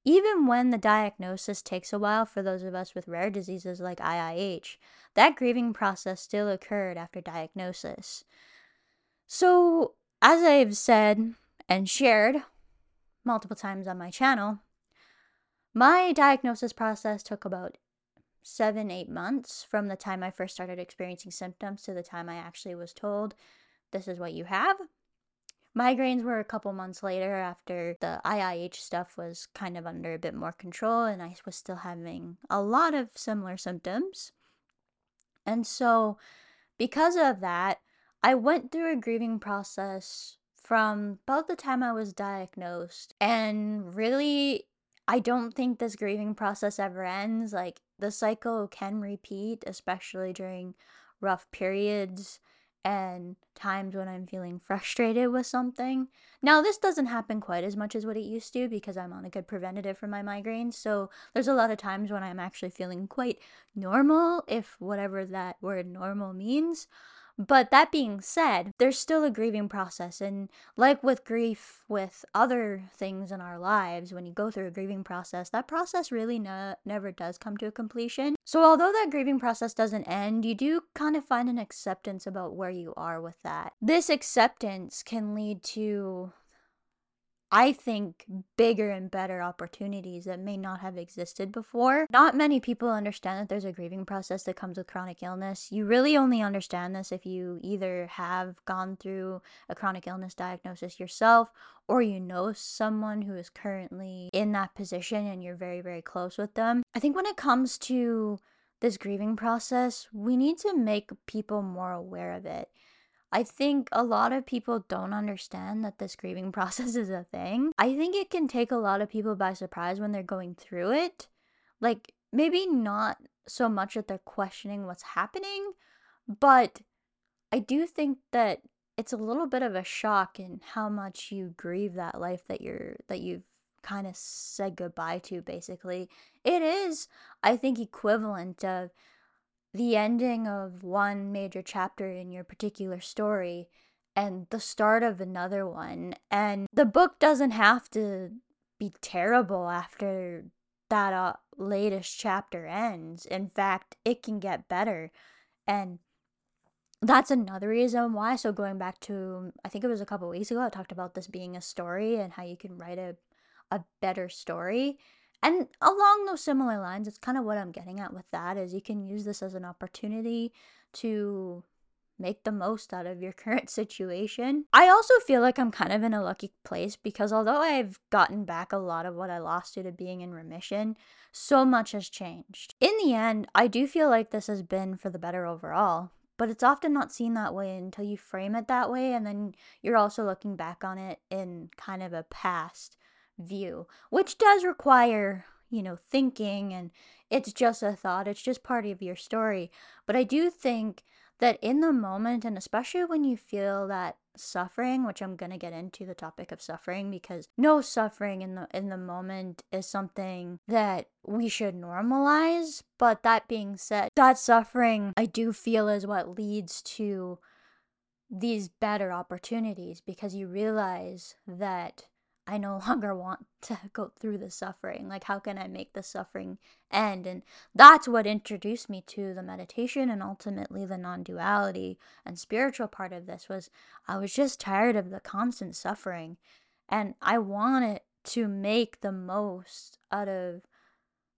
Even 0.04 0.46
when 0.46 0.68
the 0.68 0.76
diagnosis 0.76 1.62
takes 1.62 1.90
a 1.90 1.98
while 1.98 2.26
for 2.26 2.42
those 2.42 2.64
of 2.64 2.74
us 2.74 2.94
with 2.94 3.08
rare 3.08 3.30
diseases 3.30 3.80
like 3.80 3.98
IIH, 3.98 4.76
that 5.14 5.36
grieving 5.36 5.72
process 5.72 6.20
still 6.20 6.50
occurred 6.50 6.98
after 6.98 7.22
diagnosis. 7.22 8.24
So, 9.26 9.94
as 10.20 10.42
I've 10.42 10.76
said 10.76 11.32
and 11.66 11.88
shared 11.88 12.42
multiple 13.24 13.56
times 13.56 13.88
on 13.88 13.96
my 13.96 14.10
channel, 14.10 14.58
my 15.74 16.12
diagnosis 16.12 16.72
process 16.72 17.22
took 17.22 17.44
about 17.44 17.78
seven, 18.42 18.90
eight 18.90 19.08
months 19.08 19.64
from 19.68 19.88
the 19.88 19.96
time 19.96 20.22
I 20.22 20.30
first 20.30 20.54
started 20.54 20.78
experiencing 20.78 21.30
symptoms 21.30 21.82
to 21.82 21.94
the 21.94 22.02
time 22.02 22.28
I 22.28 22.36
actually 22.36 22.74
was 22.74 22.92
told, 22.92 23.34
this 23.92 24.08
is 24.08 24.18
what 24.18 24.32
you 24.32 24.44
have. 24.44 24.76
Migraines 25.76 26.22
were 26.22 26.38
a 26.38 26.44
couple 26.44 26.72
months 26.72 27.02
later 27.02 27.34
after 27.34 27.96
the 28.00 28.20
IIH 28.24 28.74
stuff 28.74 29.16
was 29.16 29.48
kind 29.54 29.78
of 29.78 29.86
under 29.86 30.12
a 30.12 30.18
bit 30.18 30.34
more 30.34 30.52
control 30.52 31.04
and 31.04 31.22
I 31.22 31.34
was 31.46 31.56
still 31.56 31.76
having 31.76 32.36
a 32.50 32.60
lot 32.60 32.92
of 32.92 33.10
similar 33.14 33.56
symptoms. 33.56 34.32
And 35.46 35.66
so, 35.66 36.18
because 36.76 37.16
of 37.16 37.40
that, 37.40 37.80
I 38.22 38.34
went 38.34 38.70
through 38.70 38.92
a 38.92 38.96
grieving 39.00 39.38
process 39.38 40.36
from 40.54 41.18
about 41.26 41.48
the 41.48 41.56
time 41.56 41.82
I 41.82 41.92
was 41.92 42.12
diagnosed 42.12 43.14
and 43.20 43.94
really 43.96 44.66
I 45.08 45.18
don't 45.18 45.52
think 45.52 45.78
this 45.78 45.96
grieving 45.96 46.34
process 46.34 46.78
ever 46.78 47.04
ends. 47.04 47.52
Like 47.52 47.80
the 47.98 48.10
cycle 48.10 48.68
can 48.68 49.00
repeat, 49.00 49.64
especially 49.66 50.32
during 50.32 50.74
rough 51.20 51.50
periods 51.50 52.40
and 52.84 53.36
times 53.54 53.94
when 53.94 54.08
I'm 54.08 54.26
feeling 54.26 54.58
frustrated 54.66 55.30
with 55.30 55.46
something. 55.46 56.08
Now, 56.42 56.60
this 56.60 56.78
doesn't 56.78 57.06
happen 57.06 57.40
quite 57.40 57.64
as 57.64 57.76
much 57.76 57.94
as 57.94 58.04
what 58.04 58.16
it 58.16 58.24
used 58.24 58.52
to 58.54 58.68
because 58.68 58.96
I'm 58.96 59.12
on 59.12 59.24
a 59.24 59.30
good 59.30 59.46
preventative 59.46 59.96
for 59.98 60.08
my 60.08 60.22
migraines. 60.22 60.74
So, 60.74 61.10
there's 61.32 61.48
a 61.48 61.54
lot 61.54 61.70
of 61.70 61.78
times 61.78 62.10
when 62.10 62.22
I'm 62.22 62.40
actually 62.40 62.70
feeling 62.70 63.06
quite 63.06 63.38
normal, 63.74 64.42
if 64.48 64.76
whatever 64.80 65.24
that 65.26 65.56
word 65.60 65.86
normal 65.86 66.32
means. 66.32 66.88
But 67.46 67.70
that 67.70 67.90
being 67.90 68.20
said, 68.20 68.72
there's 68.78 68.98
still 68.98 69.24
a 69.24 69.30
grieving 69.30 69.68
process. 69.68 70.20
And 70.20 70.48
like 70.76 71.02
with 71.02 71.24
grief, 71.24 71.84
with 71.88 72.24
other 72.34 72.84
things 72.94 73.32
in 73.32 73.40
our 73.40 73.58
lives, 73.58 74.12
when 74.12 74.26
you 74.26 74.32
go 74.32 74.50
through 74.50 74.68
a 74.68 74.70
grieving 74.70 75.02
process, 75.02 75.50
that 75.50 75.66
process 75.66 76.12
really 76.12 76.38
ne- 76.38 76.74
never 76.84 77.10
does 77.10 77.38
come 77.38 77.56
to 77.58 77.66
a 77.66 77.72
completion. 77.72 78.36
So, 78.44 78.62
although 78.62 78.92
that 78.92 79.08
grieving 79.10 79.38
process 79.38 79.74
doesn't 79.74 80.04
end, 80.04 80.44
you 80.44 80.54
do 80.54 80.82
kind 80.94 81.16
of 81.16 81.24
find 81.24 81.48
an 81.48 81.58
acceptance 81.58 82.26
about 82.26 82.54
where 82.54 82.70
you 82.70 82.94
are 82.96 83.20
with 83.20 83.36
that. 83.42 83.72
This 83.80 84.08
acceptance 84.08 85.02
can 85.02 85.34
lead 85.34 85.62
to 85.64 86.32
I 87.52 87.72
think, 87.72 88.24
bigger 88.56 88.90
and 88.90 89.10
better 89.10 89.42
opportunities 89.42 90.24
that 90.24 90.40
may 90.40 90.56
not 90.56 90.80
have 90.80 90.96
existed 90.96 91.52
before. 91.52 92.06
Not 92.10 92.34
many 92.34 92.60
people 92.60 92.90
understand 92.90 93.40
that 93.40 93.48
there's 93.50 93.66
a 93.66 93.72
grieving 93.72 94.06
process 94.06 94.44
that 94.44 94.56
comes 94.56 94.78
with 94.78 94.86
chronic 94.86 95.22
illness. 95.22 95.68
You 95.70 95.84
really 95.84 96.16
only 96.16 96.40
understand 96.40 96.96
this 96.96 97.12
if 97.12 97.26
you 97.26 97.58
either 97.60 98.06
have 98.12 98.64
gone 98.64 98.96
through 98.96 99.42
a 99.68 99.74
chronic 99.74 100.06
illness 100.06 100.32
diagnosis 100.34 100.98
yourself 100.98 101.52
or 101.86 102.00
you 102.00 102.18
know 102.18 102.52
someone 102.54 103.22
who 103.22 103.34
is 103.34 103.50
currently 103.50 104.30
in 104.32 104.52
that 104.52 104.74
position 104.74 105.26
and 105.26 105.44
you're 105.44 105.54
very, 105.54 105.82
very 105.82 106.00
close 106.02 106.38
with 106.38 106.54
them. 106.54 106.82
I 106.94 107.00
think 107.00 107.14
when 107.14 107.26
it 107.26 107.36
comes 107.36 107.76
to 107.78 108.38
this 108.80 108.96
grieving 108.96 109.36
process, 109.36 110.08
we 110.12 110.36
need 110.36 110.58
to 110.58 110.76
make 110.76 111.10
people 111.26 111.62
more 111.62 111.92
aware 111.92 112.32
of 112.32 112.46
it. 112.46 112.68
I 113.32 113.42
think 113.42 113.88
a 113.92 114.04
lot 114.04 114.32
of 114.32 114.44
people 114.44 114.84
don't 114.88 115.14
understand 115.14 115.84
that 115.84 115.98
this 115.98 116.16
grieving 116.16 116.52
process 116.58 116.96
is 116.96 117.10
a 117.10 117.24
thing. 117.24 117.72
I 117.78 117.96
think 117.96 118.14
it 118.14 118.30
can 118.30 118.46
take 118.46 118.70
a 118.70 118.76
lot 118.76 119.00
of 119.00 119.10
people 119.10 119.34
by 119.34 119.54
surprise 119.54 119.98
when 119.98 120.12
they're 120.12 120.22
going 120.22 120.54
through 120.54 120.92
it. 120.92 121.28
Like, 121.80 122.12
maybe 122.32 122.66
not 122.66 123.16
so 123.48 123.68
much 123.68 123.94
that 123.94 124.06
they're 124.06 124.18
questioning 124.18 124.86
what's 124.86 125.02
happening, 125.02 125.72
but 126.28 126.82
I 127.50 127.58
do 127.58 127.86
think 127.86 128.18
that 128.30 128.62
it's 128.96 129.12
a 129.12 129.16
little 129.16 129.46
bit 129.46 129.62
of 129.62 129.74
a 129.74 129.84
shock 129.84 130.38
in 130.38 130.60
how 130.74 130.88
much 130.88 131.32
you 131.32 131.54
grieve 131.56 131.94
that 131.94 132.20
life 132.20 132.46
that 132.46 132.60
you're 132.60 132.96
that 133.08 133.20
you've 133.20 133.46
kind 133.82 134.06
of 134.06 134.16
said 134.16 134.76
goodbye 134.76 135.18
to 135.18 135.42
basically. 135.42 136.08
It 136.44 136.62
is 136.62 137.08
I 137.42 137.56
think 137.56 137.78
equivalent 137.78 138.64
of 138.64 138.90
the 139.74 139.96
ending 139.96 140.46
of 140.46 140.82
one 140.84 141.32
major 141.32 141.62
chapter 141.62 142.10
in 142.10 142.30
your 142.30 142.44
particular 142.44 143.00
story 143.00 143.68
and 144.14 144.46
the 144.50 144.60
start 144.60 145.02
of 145.02 145.20
another 145.20 145.66
one. 145.66 146.14
And 146.30 146.66
the 146.72 146.84
book 146.84 147.18
doesn't 147.18 147.52
have 147.52 147.90
to 147.90 148.30
be 148.78 148.92
terrible 149.00 149.68
after 149.68 150.44
that 150.90 151.12
uh, 151.12 151.34
latest 151.56 152.18
chapter 152.18 152.66
ends. 152.66 153.24
In 153.24 153.48
fact, 153.48 153.96
it 154.04 154.22
can 154.22 154.38
get 154.38 154.68
better. 154.68 155.10
And 155.66 156.00
that's 157.00 157.30
another 157.30 157.68
reason 157.68 158.12
why. 158.12 158.36
So, 158.36 158.52
going 158.52 158.78
back 158.78 159.00
to, 159.00 159.52
I 159.64 159.68
think 159.68 159.84
it 159.84 159.88
was 159.88 160.00
a 160.00 160.06
couple 160.06 160.28
weeks 160.28 160.50
ago, 160.50 160.60
I 160.60 160.68
talked 160.68 160.92
about 160.92 161.14
this 161.14 161.26
being 161.26 161.56
a 161.56 161.60
story 161.62 162.16
and 162.16 162.32
how 162.32 162.44
you 162.44 162.56
can 162.56 162.76
write 162.76 162.98
a, 162.98 163.16
a 163.70 163.82
better 164.00 164.28
story. 164.28 164.98
And 165.42 165.66
along 165.80 166.26
those 166.26 166.40
similar 166.40 166.78
lines, 166.78 167.08
it's 167.08 167.18
kind 167.18 167.36
of 167.36 167.44
what 167.44 167.58
I'm 167.58 167.72
getting 167.72 167.98
at 168.00 168.14
with 168.14 168.30
that 168.30 168.56
is 168.56 168.72
you 168.72 168.80
can 168.80 169.04
use 169.04 169.24
this 169.24 169.42
as 169.42 169.54
an 169.54 169.64
opportunity 169.64 170.52
to 170.94 171.64
make 172.18 172.44
the 172.44 172.52
most 172.52 172.94
out 172.94 173.06
of 173.06 173.20
your 173.20 173.32
current 173.32 173.68
situation. 173.68 174.64
I 174.72 174.88
also 174.88 175.14
feel 175.26 175.40
like 175.40 175.58
I'm 175.58 175.72
kind 175.72 175.92
of 175.92 176.02
in 176.02 176.14
a 176.14 176.22
lucky 176.22 176.52
place 176.64 176.96
because 176.96 177.32
although 177.32 177.60
I've 177.60 177.98
gotten 178.10 178.44
back 178.44 178.72
a 178.72 178.78
lot 178.78 179.04
of 179.04 179.16
what 179.16 179.30
I 179.30 179.38
lost 179.38 179.74
due 179.74 179.82
to 179.82 179.92
being 179.92 180.20
in 180.20 180.32
remission, 180.32 180.96
so 181.32 181.64
much 181.64 181.92
has 181.92 182.08
changed. 182.08 182.74
In 182.80 182.92
the 183.02 183.14
end, 183.14 183.48
I 183.54 183.66
do 183.66 183.86
feel 183.86 184.08
like 184.08 184.30
this 184.30 184.46
has 184.46 184.62
been 184.62 184.96
for 184.96 185.10
the 185.10 185.18
better 185.18 185.44
overall, 185.44 186.12
but 186.38 186.50
it's 186.50 186.62
often 186.62 186.92
not 186.92 187.12
seen 187.12 187.34
that 187.34 187.54
way 187.54 187.76
until 187.76 188.04
you 188.04 188.16
frame 188.16 188.54
it 188.54 188.68
that 188.68 188.90
way 188.90 189.12
and 189.12 189.26
then 189.26 189.54
you're 189.82 189.96
also 189.96 190.24
looking 190.24 190.56
back 190.56 190.84
on 190.84 190.98
it 190.98 191.18
in 191.30 191.70
kind 191.76 192.02
of 192.02 192.12
a 192.12 192.24
past 192.24 192.96
view, 193.38 193.86
which 194.10 194.38
does 194.38 194.64
require, 194.64 195.44
you 195.70 195.82
know, 195.82 195.96
thinking 195.96 196.72
and 196.72 196.90
it's 197.30 197.52
just 197.52 197.82
a 197.82 197.92
thought, 197.92 198.28
it's 198.28 198.42
just 198.42 198.62
part 198.62 198.84
of 198.86 199.02
your 199.02 199.16
story. 199.16 199.70
But 200.06 200.16
I 200.16 200.24
do 200.24 200.50
think 200.50 201.04
that 201.40 201.58
in 201.62 201.80
the 201.80 201.92
moment, 201.92 202.44
and 202.44 202.56
especially 202.56 203.04
when 203.04 203.24
you 203.24 203.36
feel 203.36 203.88
that 203.88 204.16
suffering, 204.36 205.04
which 205.04 205.20
I'm 205.20 205.36
gonna 205.36 205.58
get 205.58 205.72
into 205.72 206.06
the 206.06 206.14
topic 206.14 206.52
of 206.52 206.62
suffering 206.62 207.10
because 207.10 207.48
no 207.58 207.80
suffering 207.80 208.42
in 208.42 208.54
the 208.54 208.68
in 208.72 208.88
the 208.88 208.96
moment 208.96 209.62
is 209.72 209.86
something 209.86 210.58
that 210.68 211.08
we 211.26 211.48
should 211.48 211.74
normalize. 211.74 212.82
But 212.98 213.22
that 213.24 213.48
being 213.48 213.76
said, 213.76 214.10
that 214.14 214.38
suffering 214.38 215.12
I 215.16 215.26
do 215.26 215.52
feel 215.52 215.88
is 215.88 216.06
what 216.06 216.36
leads 216.36 216.82
to 216.82 217.38
these 218.30 218.68
better 218.68 219.12
opportunities 219.12 220.00
because 220.00 220.34
you 220.34 220.46
realize 220.46 221.34
that 221.46 222.04
I 222.46 222.58
no 222.58 222.80
longer 222.88 223.14
want 223.14 223.46
to 223.62 223.78
go 223.92 224.12
through 224.18 224.38
the 224.38 224.50
suffering. 224.50 225.08
Like, 225.08 225.24
how 225.24 225.38
can 225.38 225.58
I 225.58 225.68
make 225.68 225.92
the 225.92 226.02
suffering 226.02 226.58
end? 226.90 227.26
And 227.26 227.42
that's 227.74 228.08
what 228.08 228.26
introduced 228.26 228.88
me 228.88 229.02
to 229.08 229.34
the 229.34 229.42
meditation 229.42 230.10
and 230.10 230.22
ultimately 230.22 230.84
the 230.84 230.98
non 230.98 231.22
duality 231.22 231.98
and 232.24 232.38
spiritual 232.38 232.88
part 232.88 233.12
of 233.12 233.26
this 233.26 233.48
was 233.48 233.70
I 234.08 234.18
was 234.18 234.32
just 234.32 234.60
tired 234.60 234.96
of 234.96 235.10
the 235.10 235.20
constant 235.20 235.76
suffering. 235.76 236.36
And 236.88 237.14
I 237.22 237.38
wanted 237.38 238.00
to 238.24 238.48
make 238.48 239.00
the 239.00 239.12
most 239.12 239.98
out 240.10 240.28
of 240.28 240.62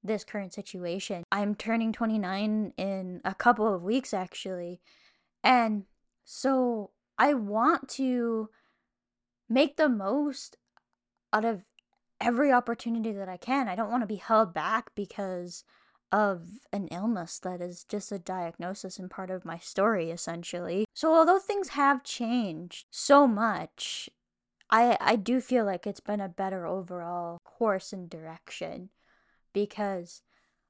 this 0.02 0.24
current 0.24 0.52
situation. 0.52 1.24
I'm 1.32 1.54
turning 1.54 1.92
29 1.92 2.74
in 2.76 3.20
a 3.24 3.34
couple 3.34 3.72
of 3.72 3.82
weeks, 3.82 4.12
actually. 4.12 4.80
And 5.42 5.84
so 6.24 6.90
I 7.18 7.34
want 7.34 7.88
to 7.90 8.50
make 9.48 9.76
the 9.76 9.88
most 9.88 10.56
out 11.34 11.44
of 11.44 11.64
every 12.20 12.52
opportunity 12.52 13.12
that 13.12 13.28
I 13.28 13.36
can. 13.36 13.68
I 13.68 13.74
don't 13.74 13.90
want 13.90 14.02
to 14.02 14.06
be 14.06 14.16
held 14.16 14.54
back 14.54 14.94
because 14.94 15.64
of 16.12 16.46
an 16.72 16.86
illness 16.88 17.40
that 17.40 17.60
is 17.60 17.84
just 17.84 18.12
a 18.12 18.18
diagnosis 18.20 19.00
and 19.00 19.10
part 19.10 19.30
of 19.30 19.44
my 19.44 19.58
story 19.58 20.10
essentially. 20.12 20.86
So 20.94 21.12
although 21.12 21.40
things 21.40 21.70
have 21.70 22.04
changed 22.04 22.86
so 22.90 23.26
much, 23.26 24.08
I 24.70 24.96
I 25.00 25.16
do 25.16 25.40
feel 25.40 25.64
like 25.64 25.86
it's 25.86 26.00
been 26.00 26.20
a 26.20 26.28
better 26.28 26.66
overall 26.66 27.38
course 27.44 27.92
and 27.92 28.08
direction 28.08 28.90
because 29.52 30.22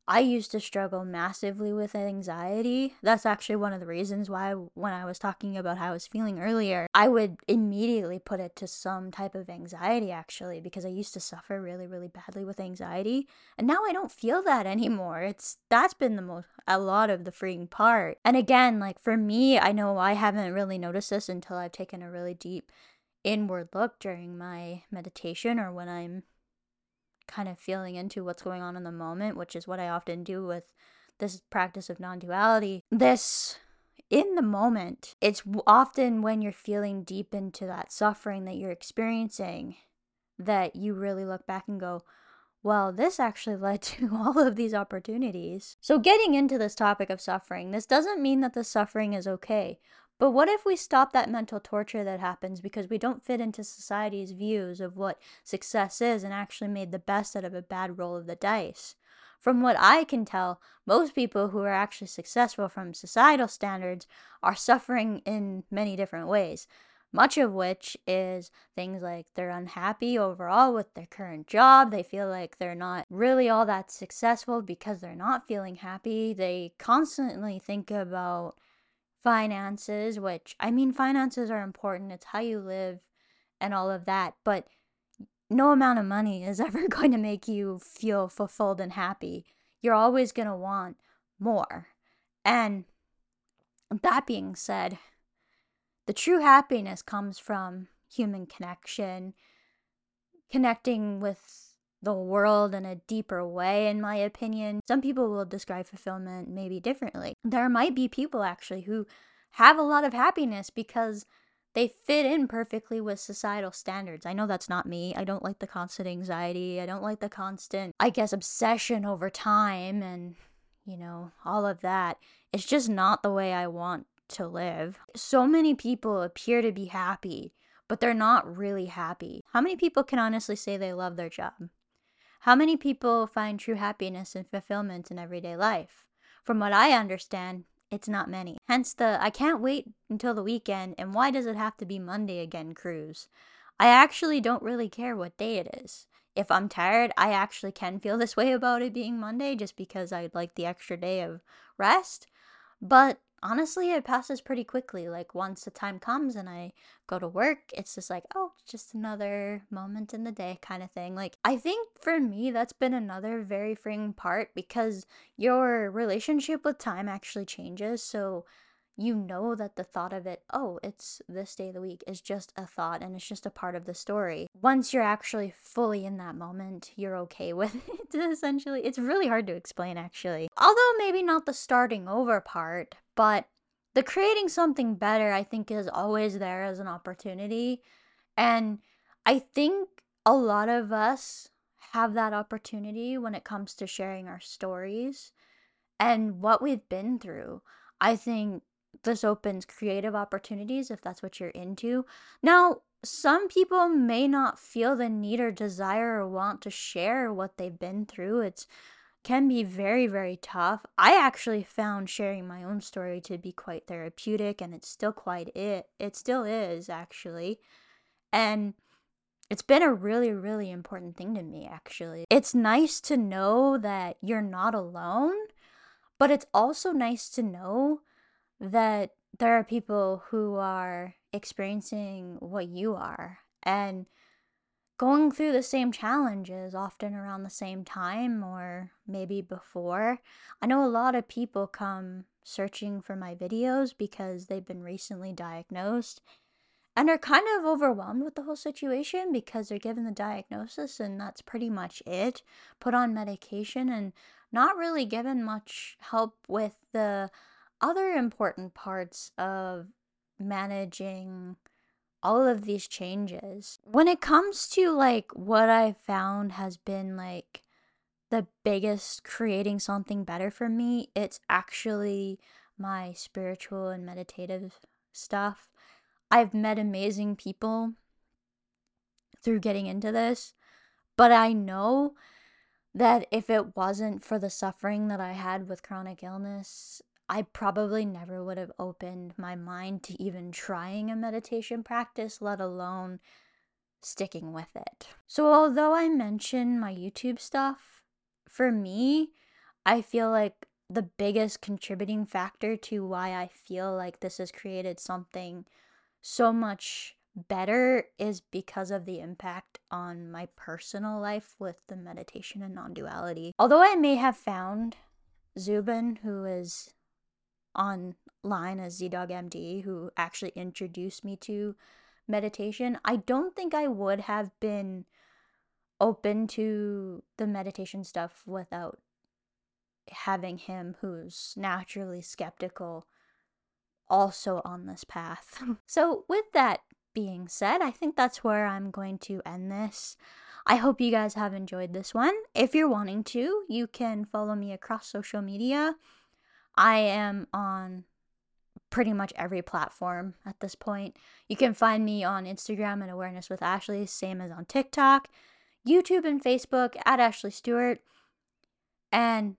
I 0.06 0.20
used 0.20 0.50
to 0.50 0.60
struggle 0.60 1.04
massively 1.04 1.72
with 1.72 1.94
anxiety. 1.94 2.94
That's 3.02 3.24
actually 3.24 3.56
one 3.56 3.72
of 3.72 3.80
the 3.80 3.86
reasons 3.86 4.28
why, 4.28 4.52
when 4.52 4.92
I 4.92 5.06
was 5.06 5.18
talking 5.18 5.56
about 5.56 5.78
how 5.78 5.88
I 5.88 5.92
was 5.92 6.06
feeling 6.06 6.38
earlier, 6.38 6.86
I 6.94 7.08
would 7.08 7.38
immediately 7.48 8.18
put 8.18 8.38
it 8.38 8.54
to 8.56 8.66
some 8.66 9.10
type 9.10 9.34
of 9.34 9.48
anxiety, 9.48 10.10
actually, 10.10 10.60
because 10.60 10.84
I 10.84 10.90
used 10.90 11.14
to 11.14 11.20
suffer 11.20 11.60
really, 11.60 11.86
really 11.86 12.08
badly 12.08 12.44
with 12.44 12.60
anxiety. 12.60 13.26
And 13.56 13.66
now 13.66 13.82
I 13.86 13.92
don't 13.92 14.12
feel 14.12 14.42
that 14.42 14.66
anymore. 14.66 15.22
It's 15.22 15.56
that's 15.70 15.94
been 15.94 16.16
the 16.16 16.22
most, 16.22 16.48
a 16.68 16.78
lot 16.78 17.08
of 17.08 17.24
the 17.24 17.32
freeing 17.32 17.66
part. 17.66 18.18
And 18.26 18.36
again, 18.36 18.78
like 18.78 18.98
for 18.98 19.16
me, 19.16 19.58
I 19.58 19.72
know 19.72 19.96
I 19.96 20.12
haven't 20.12 20.52
really 20.52 20.76
noticed 20.76 21.10
this 21.10 21.30
until 21.30 21.56
I've 21.56 21.72
taken 21.72 22.02
a 22.02 22.10
really 22.10 22.34
deep 22.34 22.70
inward 23.22 23.70
look 23.74 23.98
during 23.98 24.36
my 24.36 24.82
meditation 24.90 25.58
or 25.58 25.72
when 25.72 25.88
I'm 25.88 26.24
kind 27.26 27.48
of 27.48 27.58
feeling 27.58 27.96
into 27.96 28.24
what's 28.24 28.42
going 28.42 28.62
on 28.62 28.76
in 28.76 28.84
the 28.84 28.92
moment, 28.92 29.36
which 29.36 29.56
is 29.56 29.66
what 29.66 29.80
I 29.80 29.88
often 29.88 30.24
do 30.24 30.44
with 30.46 30.64
this 31.18 31.40
practice 31.50 31.90
of 31.90 32.00
non 32.00 32.18
duality. 32.18 32.82
This 32.90 33.58
in 34.10 34.34
the 34.34 34.42
moment, 34.42 35.14
it's 35.20 35.42
often 35.66 36.22
when 36.22 36.42
you're 36.42 36.52
feeling 36.52 37.02
deep 37.02 37.34
into 37.34 37.66
that 37.66 37.92
suffering 37.92 38.44
that 38.44 38.56
you're 38.56 38.70
experiencing 38.70 39.76
that 40.38 40.76
you 40.76 40.94
really 40.94 41.24
look 41.24 41.46
back 41.46 41.64
and 41.68 41.80
go, 41.80 42.02
well, 42.62 42.92
this 42.92 43.20
actually 43.20 43.56
led 43.60 43.82
to 43.82 44.10
all 44.12 44.38
of 44.38 44.56
these 44.56 44.74
opportunities. 44.74 45.76
So, 45.80 45.98
getting 45.98 46.34
into 46.34 46.58
this 46.58 46.74
topic 46.74 47.10
of 47.10 47.20
suffering, 47.20 47.70
this 47.70 47.86
doesn't 47.86 48.22
mean 48.22 48.40
that 48.40 48.54
the 48.54 48.64
suffering 48.64 49.12
is 49.12 49.26
okay. 49.26 49.78
But 50.18 50.30
what 50.30 50.48
if 50.48 50.64
we 50.64 50.76
stop 50.76 51.12
that 51.12 51.28
mental 51.28 51.58
torture 51.58 52.04
that 52.04 52.20
happens 52.20 52.60
because 52.60 52.88
we 52.88 52.98
don't 52.98 53.24
fit 53.24 53.40
into 53.40 53.64
society's 53.64 54.32
views 54.32 54.80
of 54.80 54.96
what 54.96 55.20
success 55.42 56.00
is 56.00 56.22
and 56.22 56.32
actually 56.32 56.68
made 56.68 56.92
the 56.92 56.98
best 56.98 57.34
out 57.34 57.44
of 57.44 57.54
a 57.54 57.62
bad 57.62 57.98
roll 57.98 58.16
of 58.16 58.26
the 58.26 58.36
dice? 58.36 58.94
From 59.40 59.60
what 59.60 59.76
I 59.78 60.04
can 60.04 60.24
tell, 60.24 60.60
most 60.86 61.14
people 61.14 61.48
who 61.48 61.58
are 61.58 61.68
actually 61.68 62.06
successful 62.06 62.68
from 62.68 62.94
societal 62.94 63.48
standards 63.48 64.06
are 64.42 64.54
suffering 64.54 65.20
in 65.26 65.64
many 65.70 65.96
different 65.96 66.28
ways. 66.28 66.66
Much 67.12 67.36
of 67.36 67.52
which 67.52 67.96
is 68.06 68.50
things 68.74 69.02
like 69.02 69.26
they're 69.34 69.50
unhappy 69.50 70.18
overall 70.18 70.72
with 70.72 70.92
their 70.94 71.06
current 71.06 71.46
job. 71.46 71.90
They 71.90 72.02
feel 72.02 72.28
like 72.28 72.56
they're 72.56 72.74
not 72.74 73.06
really 73.10 73.48
all 73.48 73.66
that 73.66 73.90
successful 73.90 74.62
because 74.62 75.00
they're 75.00 75.14
not 75.14 75.46
feeling 75.46 75.76
happy. 75.76 76.32
They 76.32 76.72
constantly 76.78 77.58
think 77.58 77.90
about 77.90 78.56
finances, 79.24 80.20
which 80.20 80.54
I 80.60 80.70
mean, 80.70 80.92
finances 80.92 81.50
are 81.50 81.62
important. 81.62 82.12
It's 82.12 82.26
how 82.26 82.40
you 82.40 82.60
live 82.60 83.00
and 83.60 83.74
all 83.74 83.90
of 83.90 84.04
that. 84.04 84.34
But 84.44 84.68
no 85.50 85.72
amount 85.72 85.98
of 85.98 86.04
money 86.04 86.44
is 86.44 86.60
ever 86.60 86.86
going 86.86 87.10
to 87.12 87.18
make 87.18 87.48
you 87.48 87.80
feel 87.82 88.28
fulfilled 88.28 88.80
and 88.80 88.92
happy. 88.92 89.46
You're 89.82 89.94
always 89.94 90.30
going 90.30 90.48
to 90.48 90.56
want 90.56 90.96
more. 91.40 91.88
And 92.44 92.84
that 94.02 94.26
being 94.26 94.54
said, 94.54 94.98
the 96.06 96.12
true 96.12 96.40
happiness 96.40 97.00
comes 97.02 97.38
from 97.38 97.88
human 98.12 98.46
connection, 98.46 99.34
connecting 100.50 101.20
with 101.20 101.73
the 102.04 102.14
world 102.14 102.74
in 102.74 102.84
a 102.84 102.96
deeper 102.96 103.46
way, 103.46 103.88
in 103.88 104.00
my 104.00 104.16
opinion. 104.16 104.80
Some 104.86 105.00
people 105.00 105.30
will 105.30 105.44
describe 105.44 105.86
fulfillment 105.86 106.48
maybe 106.48 106.80
differently. 106.80 107.34
There 107.42 107.68
might 107.68 107.94
be 107.94 108.08
people 108.08 108.42
actually 108.42 108.82
who 108.82 109.06
have 109.52 109.78
a 109.78 109.82
lot 109.82 110.04
of 110.04 110.12
happiness 110.12 110.70
because 110.70 111.26
they 111.74 111.88
fit 111.88 112.24
in 112.24 112.46
perfectly 112.46 113.00
with 113.00 113.18
societal 113.18 113.72
standards. 113.72 114.24
I 114.24 114.32
know 114.32 114.46
that's 114.46 114.68
not 114.68 114.86
me. 114.86 115.14
I 115.16 115.24
don't 115.24 115.42
like 115.42 115.58
the 115.58 115.66
constant 115.66 116.08
anxiety. 116.08 116.80
I 116.80 116.86
don't 116.86 117.02
like 117.02 117.20
the 117.20 117.28
constant, 117.28 117.94
I 117.98 118.10
guess, 118.10 118.32
obsession 118.32 119.04
over 119.04 119.28
time 119.28 120.02
and, 120.02 120.36
you 120.84 120.96
know, 120.96 121.32
all 121.44 121.66
of 121.66 121.80
that. 121.80 122.18
It's 122.52 122.64
just 122.64 122.88
not 122.88 123.22
the 123.22 123.32
way 123.32 123.52
I 123.52 123.66
want 123.66 124.06
to 124.28 124.46
live. 124.46 124.98
So 125.16 125.46
many 125.46 125.74
people 125.74 126.22
appear 126.22 126.62
to 126.62 126.72
be 126.72 126.86
happy, 126.86 127.52
but 127.88 128.00
they're 128.00 128.14
not 128.14 128.56
really 128.56 128.86
happy. 128.86 129.42
How 129.52 129.60
many 129.60 129.76
people 129.76 130.04
can 130.04 130.18
honestly 130.18 130.56
say 130.56 130.76
they 130.76 130.92
love 130.92 131.16
their 131.16 131.28
job? 131.28 131.54
How 132.44 132.54
many 132.54 132.76
people 132.76 133.26
find 133.26 133.58
true 133.58 133.76
happiness 133.76 134.34
and 134.34 134.46
fulfillment 134.46 135.10
in 135.10 135.18
everyday 135.18 135.56
life? 135.56 136.04
From 136.42 136.60
what 136.60 136.74
I 136.74 136.92
understand, 136.92 137.64
it's 137.90 138.06
not 138.06 138.28
many. 138.28 138.58
Hence 138.68 138.92
the 138.92 139.16
I 139.18 139.30
can't 139.30 139.62
wait 139.62 139.86
until 140.10 140.34
the 140.34 140.42
weekend 140.42 140.94
and 140.98 141.14
why 141.14 141.30
does 141.30 141.46
it 141.46 141.56
have 141.56 141.78
to 141.78 141.86
be 141.86 141.98
Monday 141.98 142.40
again 142.40 142.74
cruise? 142.74 143.28
I 143.80 143.86
actually 143.86 144.42
don't 144.42 144.62
really 144.62 144.90
care 144.90 145.16
what 145.16 145.38
day 145.38 145.56
it 145.56 145.74
is. 145.82 146.06
If 146.36 146.50
I'm 146.50 146.68
tired, 146.68 147.12
I 147.16 147.32
actually 147.32 147.72
can 147.72 147.98
feel 147.98 148.18
this 148.18 148.36
way 148.36 148.52
about 148.52 148.82
it 148.82 148.92
being 148.92 149.18
Monday 149.18 149.54
just 149.54 149.74
because 149.74 150.12
I'd 150.12 150.34
like 150.34 150.54
the 150.54 150.66
extra 150.66 150.98
day 150.98 151.22
of 151.22 151.40
rest. 151.78 152.26
But 152.82 153.20
honestly, 153.44 153.92
it 153.92 154.04
passes 154.04 154.40
pretty 154.40 154.64
quickly. 154.64 155.08
Like 155.08 155.34
once 155.34 155.64
the 155.64 155.70
time 155.70 156.00
comes 156.00 156.34
and 156.34 156.48
I 156.48 156.72
go 157.06 157.18
to 157.18 157.28
work, 157.28 157.58
it's 157.76 157.94
just 157.94 158.10
like, 158.10 158.24
oh, 158.34 158.52
just 158.66 158.94
another 158.94 159.62
moment 159.70 160.14
in 160.14 160.24
the 160.24 160.32
day 160.32 160.58
kind 160.62 160.82
of 160.82 160.90
thing. 160.90 161.14
Like 161.14 161.36
I 161.44 161.56
think 161.56 161.88
for 162.00 162.18
me 162.18 162.50
that's 162.50 162.72
been 162.72 162.94
another 162.94 163.42
very 163.42 163.74
freeing 163.74 164.14
part 164.14 164.54
because 164.54 165.06
your 165.36 165.90
relationship 165.90 166.64
with 166.64 166.78
time 166.78 167.08
actually 167.08 167.44
changes. 167.44 168.02
So 168.02 168.46
you 168.96 169.14
know 169.14 169.54
that 169.54 169.76
the 169.76 169.84
thought 169.84 170.12
of 170.12 170.26
it, 170.26 170.42
oh, 170.52 170.78
it's 170.82 171.20
this 171.28 171.54
day 171.54 171.68
of 171.68 171.74
the 171.74 171.80
week, 171.80 172.04
is 172.06 172.20
just 172.20 172.52
a 172.56 172.66
thought 172.66 173.02
and 173.02 173.14
it's 173.16 173.26
just 173.26 173.46
a 173.46 173.50
part 173.50 173.74
of 173.74 173.86
the 173.86 173.94
story. 173.94 174.46
Once 174.60 174.92
you're 174.92 175.02
actually 175.02 175.52
fully 175.56 176.04
in 176.04 176.16
that 176.18 176.36
moment, 176.36 176.92
you're 176.96 177.16
okay 177.16 177.52
with 177.52 177.74
it, 177.74 178.32
essentially. 178.32 178.84
It's 178.84 178.98
really 178.98 179.26
hard 179.26 179.46
to 179.48 179.54
explain, 179.54 179.96
actually. 179.96 180.48
Although 180.56 180.92
maybe 180.98 181.22
not 181.22 181.46
the 181.46 181.52
starting 181.52 182.08
over 182.08 182.40
part, 182.40 182.94
but 183.14 183.46
the 183.94 184.02
creating 184.02 184.48
something 184.48 184.96
better, 184.96 185.32
I 185.32 185.44
think, 185.44 185.70
is 185.70 185.88
always 185.88 186.38
there 186.38 186.64
as 186.64 186.80
an 186.80 186.88
opportunity. 186.88 187.80
And 188.36 188.78
I 189.24 189.38
think 189.38 189.88
a 190.26 190.34
lot 190.34 190.68
of 190.68 190.92
us 190.92 191.48
have 191.92 192.14
that 192.14 192.32
opportunity 192.32 193.16
when 193.16 193.34
it 193.34 193.44
comes 193.44 193.74
to 193.74 193.86
sharing 193.86 194.26
our 194.26 194.40
stories 194.40 195.32
and 196.00 196.40
what 196.40 196.60
we've 196.60 196.88
been 196.88 197.18
through. 197.18 197.62
I 198.00 198.16
think 198.16 198.62
this 199.04 199.22
opens 199.22 199.64
creative 199.64 200.14
opportunities 200.14 200.90
if 200.90 201.00
that's 201.00 201.22
what 201.22 201.38
you're 201.38 201.50
into. 201.50 202.04
Now, 202.42 202.82
some 203.04 203.48
people 203.48 203.88
may 203.88 204.26
not 204.26 204.58
feel 204.58 204.96
the 204.96 205.08
need 205.08 205.38
or 205.38 205.50
desire 205.50 206.20
or 206.20 206.28
want 206.28 206.62
to 206.62 206.70
share 206.70 207.32
what 207.32 207.56
they've 207.56 207.78
been 207.78 208.06
through. 208.06 208.40
It's 208.40 208.66
can 209.24 209.48
be 209.48 209.64
very 209.64 210.06
very 210.06 210.36
tough. 210.36 210.86
I 210.96 211.18
actually 211.18 211.64
found 211.64 212.08
sharing 212.08 212.46
my 212.46 212.62
own 212.62 212.80
story 212.80 213.20
to 213.22 213.38
be 213.38 213.52
quite 213.52 213.86
therapeutic 213.86 214.60
and 214.60 214.74
it's 214.74 214.88
still 214.88 215.12
quite 215.12 215.48
it. 215.56 215.86
It 215.98 216.14
still 216.14 216.44
is 216.44 216.88
actually. 216.88 217.58
And 218.32 218.74
it's 219.50 219.62
been 219.62 219.82
a 219.82 219.92
really 219.92 220.32
really 220.32 220.70
important 220.70 221.16
thing 221.16 221.34
to 221.34 221.42
me 221.42 221.68
actually. 221.70 222.26
It's 222.30 222.54
nice 222.54 223.00
to 223.02 223.16
know 223.16 223.78
that 223.78 224.16
you're 224.20 224.42
not 224.42 224.74
alone, 224.74 225.36
but 226.18 226.30
it's 226.30 226.46
also 226.54 226.92
nice 226.92 227.28
to 227.30 227.42
know 227.42 228.00
that 228.60 229.10
there 229.38 229.54
are 229.54 229.64
people 229.64 230.22
who 230.28 230.56
are 230.56 231.14
experiencing 231.32 232.36
what 232.38 232.68
you 232.68 232.94
are 232.94 233.38
and 233.62 234.06
going 234.96 235.32
through 235.32 235.52
the 235.52 235.62
same 235.62 235.90
challenges, 235.90 236.74
often 236.74 237.14
around 237.14 237.42
the 237.42 237.50
same 237.50 237.84
time 237.84 238.44
or 238.44 238.92
maybe 239.06 239.40
before. 239.40 240.20
I 240.62 240.66
know 240.66 240.84
a 240.84 240.86
lot 240.86 241.14
of 241.14 241.28
people 241.28 241.66
come 241.66 242.24
searching 242.42 243.00
for 243.00 243.16
my 243.16 243.34
videos 243.34 243.94
because 243.96 244.46
they've 244.46 244.64
been 244.64 244.82
recently 244.82 245.32
diagnosed 245.32 246.20
and 246.96 247.10
are 247.10 247.18
kind 247.18 247.44
of 247.58 247.64
overwhelmed 247.64 248.22
with 248.22 248.36
the 248.36 248.42
whole 248.42 248.56
situation 248.56 249.32
because 249.32 249.68
they're 249.68 249.78
given 249.78 250.04
the 250.04 250.12
diagnosis 250.12 251.00
and 251.00 251.20
that's 251.20 251.42
pretty 251.42 251.68
much 251.68 252.02
it. 252.06 252.42
Put 252.78 252.94
on 252.94 253.14
medication 253.14 253.88
and 253.88 254.12
not 254.52 254.76
really 254.76 255.04
given 255.04 255.42
much 255.42 255.96
help 256.00 256.36
with 256.46 256.76
the 256.92 257.30
other 257.80 258.12
important 258.12 258.74
parts 258.74 259.32
of 259.36 259.86
managing 260.38 261.56
all 262.24 262.48
of 262.48 262.64
these 262.64 262.88
changes. 262.88 263.78
When 263.84 264.08
it 264.08 264.20
comes 264.20 264.66
to 264.70 264.90
like 264.90 265.30
what 265.34 265.68
I 265.68 265.94
found 266.06 266.52
has 266.52 266.78
been 266.78 267.16
like 267.16 267.62
the 268.30 268.46
biggest 268.64 269.22
creating 269.22 269.78
something 269.78 270.24
better 270.24 270.50
for 270.50 270.68
me, 270.68 271.10
it's 271.14 271.38
actually 271.48 272.40
my 272.78 273.12
spiritual 273.12 273.88
and 273.88 274.04
meditative 274.04 274.80
stuff. 275.12 275.68
I've 276.30 276.54
met 276.54 276.78
amazing 276.78 277.36
people 277.36 277.92
through 279.42 279.60
getting 279.60 279.86
into 279.86 280.10
this, 280.10 280.54
but 281.16 281.30
I 281.30 281.52
know 281.52 282.14
that 282.94 283.26
if 283.30 283.50
it 283.50 283.76
wasn't 283.76 284.24
for 284.24 284.38
the 284.38 284.50
suffering 284.50 285.08
that 285.08 285.20
I 285.20 285.32
had 285.32 285.68
with 285.68 285.82
chronic 285.82 286.22
illness 286.22 287.02
I 287.28 287.42
probably 287.42 288.04
never 288.04 288.44
would 288.44 288.58
have 288.58 288.72
opened 288.78 289.34
my 289.38 289.56
mind 289.56 290.02
to 290.04 290.22
even 290.22 290.52
trying 290.52 291.10
a 291.10 291.16
meditation 291.16 291.82
practice, 291.82 292.42
let 292.42 292.60
alone 292.60 293.20
sticking 294.02 294.52
with 294.52 294.68
it. 294.76 295.08
So, 295.26 295.52
although 295.52 295.94
I 295.94 296.08
mention 296.08 296.78
my 296.78 296.92
YouTube 296.92 297.40
stuff, 297.40 298.02
for 298.48 298.70
me, 298.70 299.30
I 299.86 300.02
feel 300.02 300.30
like 300.30 300.66
the 300.90 301.02
biggest 301.02 301.60
contributing 301.60 302.26
factor 302.26 302.76
to 302.76 303.06
why 303.06 303.34
I 303.34 303.48
feel 303.48 303.94
like 303.96 304.20
this 304.20 304.38
has 304.38 304.52
created 304.52 305.00
something 305.00 305.64
so 306.20 306.52
much 306.52 307.16
better 307.34 308.04
is 308.18 308.40
because 308.40 308.90
of 308.90 309.06
the 309.06 309.18
impact 309.18 309.80
on 309.90 310.30
my 310.30 310.46
personal 310.56 311.20
life 311.20 311.54
with 311.58 311.76
the 311.88 311.96
meditation 311.96 312.62
and 312.62 312.74
non 312.74 312.94
duality. 312.94 313.52
Although 313.58 313.82
I 313.82 313.96
may 313.96 314.16
have 314.16 314.36
found 314.36 314.96
Zubin, 315.58 316.16
who 316.22 316.44
is 316.44 316.93
online 317.74 318.80
as 318.80 319.00
ZDogMD, 319.00 319.84
who 319.84 320.10
actually 320.16 320.52
introduced 320.54 321.24
me 321.24 321.36
to 321.36 321.74
meditation, 322.26 322.98
I 323.04 323.16
don't 323.16 323.54
think 323.54 323.74
I 323.74 323.88
would 323.88 324.20
have 324.20 324.50
been 324.60 325.04
open 326.00 326.46
to 326.48 327.22
the 327.36 327.46
meditation 327.46 328.04
stuff 328.04 328.42
without 328.46 328.98
having 330.10 330.58
him 330.58 330.96
who's 331.00 331.54
naturally 331.56 332.20
skeptical 332.20 333.06
also 334.08 334.60
on 334.64 334.86
this 334.86 335.04
path. 335.04 335.62
so, 335.86 336.24
with 336.28 336.44
that 336.52 336.80
being 337.14 337.48
said, 337.48 337.80
I 337.80 337.90
think 337.90 338.16
that's 338.16 338.44
where 338.44 338.66
I'm 338.66 338.90
going 338.90 339.18
to 339.20 339.40
end 339.46 339.70
this. 339.70 340.16
I 340.66 340.76
hope 340.76 341.00
you 341.00 341.10
guys 341.10 341.34
have 341.34 341.52
enjoyed 341.52 341.92
this 341.92 342.14
one. 342.14 342.34
If 342.54 342.74
you're 342.74 342.88
wanting 342.88 343.22
to, 343.24 343.64
you 343.68 343.86
can 343.86 344.24
follow 344.24 344.54
me 344.54 344.72
across 344.72 345.06
social 345.06 345.42
media. 345.42 345.96
I 346.76 346.98
am 346.98 347.46
on 347.52 348.04
pretty 348.90 349.12
much 349.12 349.32
every 349.36 349.62
platform 349.62 350.34
at 350.46 350.60
this 350.60 350.74
point. 350.74 351.16
You 351.48 351.56
can 351.56 351.74
find 351.74 352.04
me 352.04 352.22
on 352.22 352.44
Instagram 352.44 353.02
at 353.02 353.10
Awareness 353.10 353.50
with 353.50 353.62
Ashley, 353.62 354.06
same 354.06 354.40
as 354.40 354.52
on 354.52 354.66
TikTok, 354.66 355.28
YouTube, 355.86 356.24
and 356.24 356.42
Facebook 356.42 356.94
at 357.04 357.20
Ashley 357.20 357.50
Stuart. 357.50 358.00
And 359.10 359.56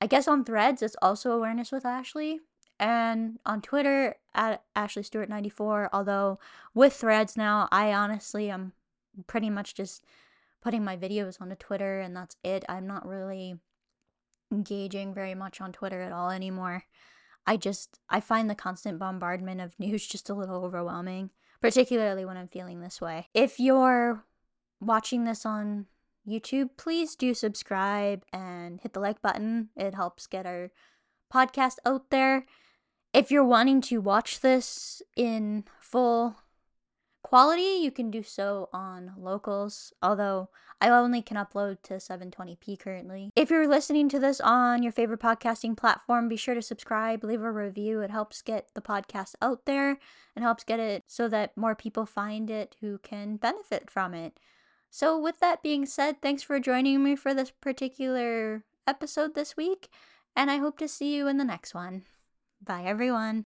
I 0.00 0.06
guess 0.06 0.28
on 0.28 0.44
threads, 0.44 0.82
it's 0.82 0.96
also 1.02 1.32
Awareness 1.32 1.72
with 1.72 1.84
Ashley. 1.84 2.40
And 2.78 3.38
on 3.46 3.62
Twitter 3.62 4.16
at 4.34 4.62
Ashley 4.74 5.02
Stuart 5.02 5.28
94. 5.28 5.90
Although 5.92 6.38
with 6.74 6.92
threads 6.92 7.36
now, 7.36 7.68
I 7.72 7.92
honestly 7.92 8.50
am 8.50 8.72
pretty 9.26 9.50
much 9.50 9.74
just 9.74 10.04
putting 10.62 10.84
my 10.84 10.96
videos 10.96 11.40
onto 11.40 11.54
Twitter 11.54 12.00
and 12.00 12.14
that's 12.14 12.36
it. 12.44 12.64
I'm 12.68 12.86
not 12.86 13.06
really 13.06 13.56
engaging 14.52 15.14
very 15.14 15.34
much 15.34 15.60
on 15.60 15.72
Twitter 15.72 16.00
at 16.02 16.12
all 16.12 16.30
anymore. 16.30 16.84
I 17.46 17.56
just 17.56 18.00
I 18.08 18.20
find 18.20 18.50
the 18.50 18.54
constant 18.54 18.98
bombardment 18.98 19.60
of 19.60 19.74
news 19.78 20.06
just 20.06 20.30
a 20.30 20.34
little 20.34 20.64
overwhelming, 20.64 21.30
particularly 21.60 22.24
when 22.24 22.36
I'm 22.36 22.48
feeling 22.48 22.80
this 22.80 23.00
way. 23.00 23.28
If 23.34 23.60
you're 23.60 24.24
watching 24.80 25.24
this 25.24 25.46
on 25.46 25.86
YouTube, 26.26 26.70
please 26.76 27.14
do 27.14 27.34
subscribe 27.34 28.24
and 28.32 28.80
hit 28.80 28.92
the 28.92 29.00
like 29.00 29.22
button. 29.22 29.70
It 29.76 29.94
helps 29.94 30.26
get 30.26 30.46
our 30.46 30.70
podcast 31.32 31.76
out 31.84 32.10
there. 32.10 32.46
If 33.12 33.30
you're 33.30 33.44
wanting 33.44 33.80
to 33.82 34.00
watch 34.00 34.40
this 34.40 35.00
in 35.16 35.64
full 35.78 36.36
quality, 37.26 37.80
you 37.82 37.90
can 37.90 38.08
do 38.08 38.22
so 38.22 38.68
on 38.72 39.12
locals, 39.18 39.92
although 40.00 40.48
I 40.80 40.90
only 40.90 41.22
can 41.22 41.36
upload 41.36 41.82
to 41.82 41.94
720p 41.94 42.78
currently. 42.78 43.30
If 43.34 43.50
you're 43.50 43.66
listening 43.66 44.08
to 44.10 44.20
this 44.20 44.40
on 44.40 44.84
your 44.84 44.92
favorite 44.92 45.18
podcasting 45.18 45.76
platform, 45.76 46.28
be 46.28 46.36
sure 46.36 46.54
to 46.54 46.62
subscribe, 46.62 47.24
leave 47.24 47.42
a 47.42 47.50
review. 47.50 48.00
It 48.00 48.12
helps 48.12 48.42
get 48.42 48.68
the 48.74 48.80
podcast 48.80 49.34
out 49.42 49.66
there 49.66 49.98
and 50.36 50.44
helps 50.44 50.62
get 50.62 50.78
it 50.78 51.02
so 51.08 51.26
that 51.28 51.56
more 51.56 51.74
people 51.74 52.06
find 52.06 52.48
it 52.48 52.76
who 52.80 52.98
can 52.98 53.38
benefit 53.38 53.90
from 53.90 54.14
it. 54.14 54.38
So, 54.88 55.18
with 55.18 55.40
that 55.40 55.64
being 55.64 55.84
said, 55.84 56.22
thanks 56.22 56.44
for 56.44 56.60
joining 56.60 57.02
me 57.02 57.16
for 57.16 57.34
this 57.34 57.50
particular 57.50 58.62
episode 58.86 59.34
this 59.34 59.56
week, 59.56 59.88
and 60.36 60.48
I 60.48 60.58
hope 60.58 60.78
to 60.78 60.86
see 60.86 61.16
you 61.16 61.26
in 61.26 61.38
the 61.38 61.44
next 61.44 61.74
one. 61.74 62.04
Bye, 62.64 62.84
everyone. 62.84 63.44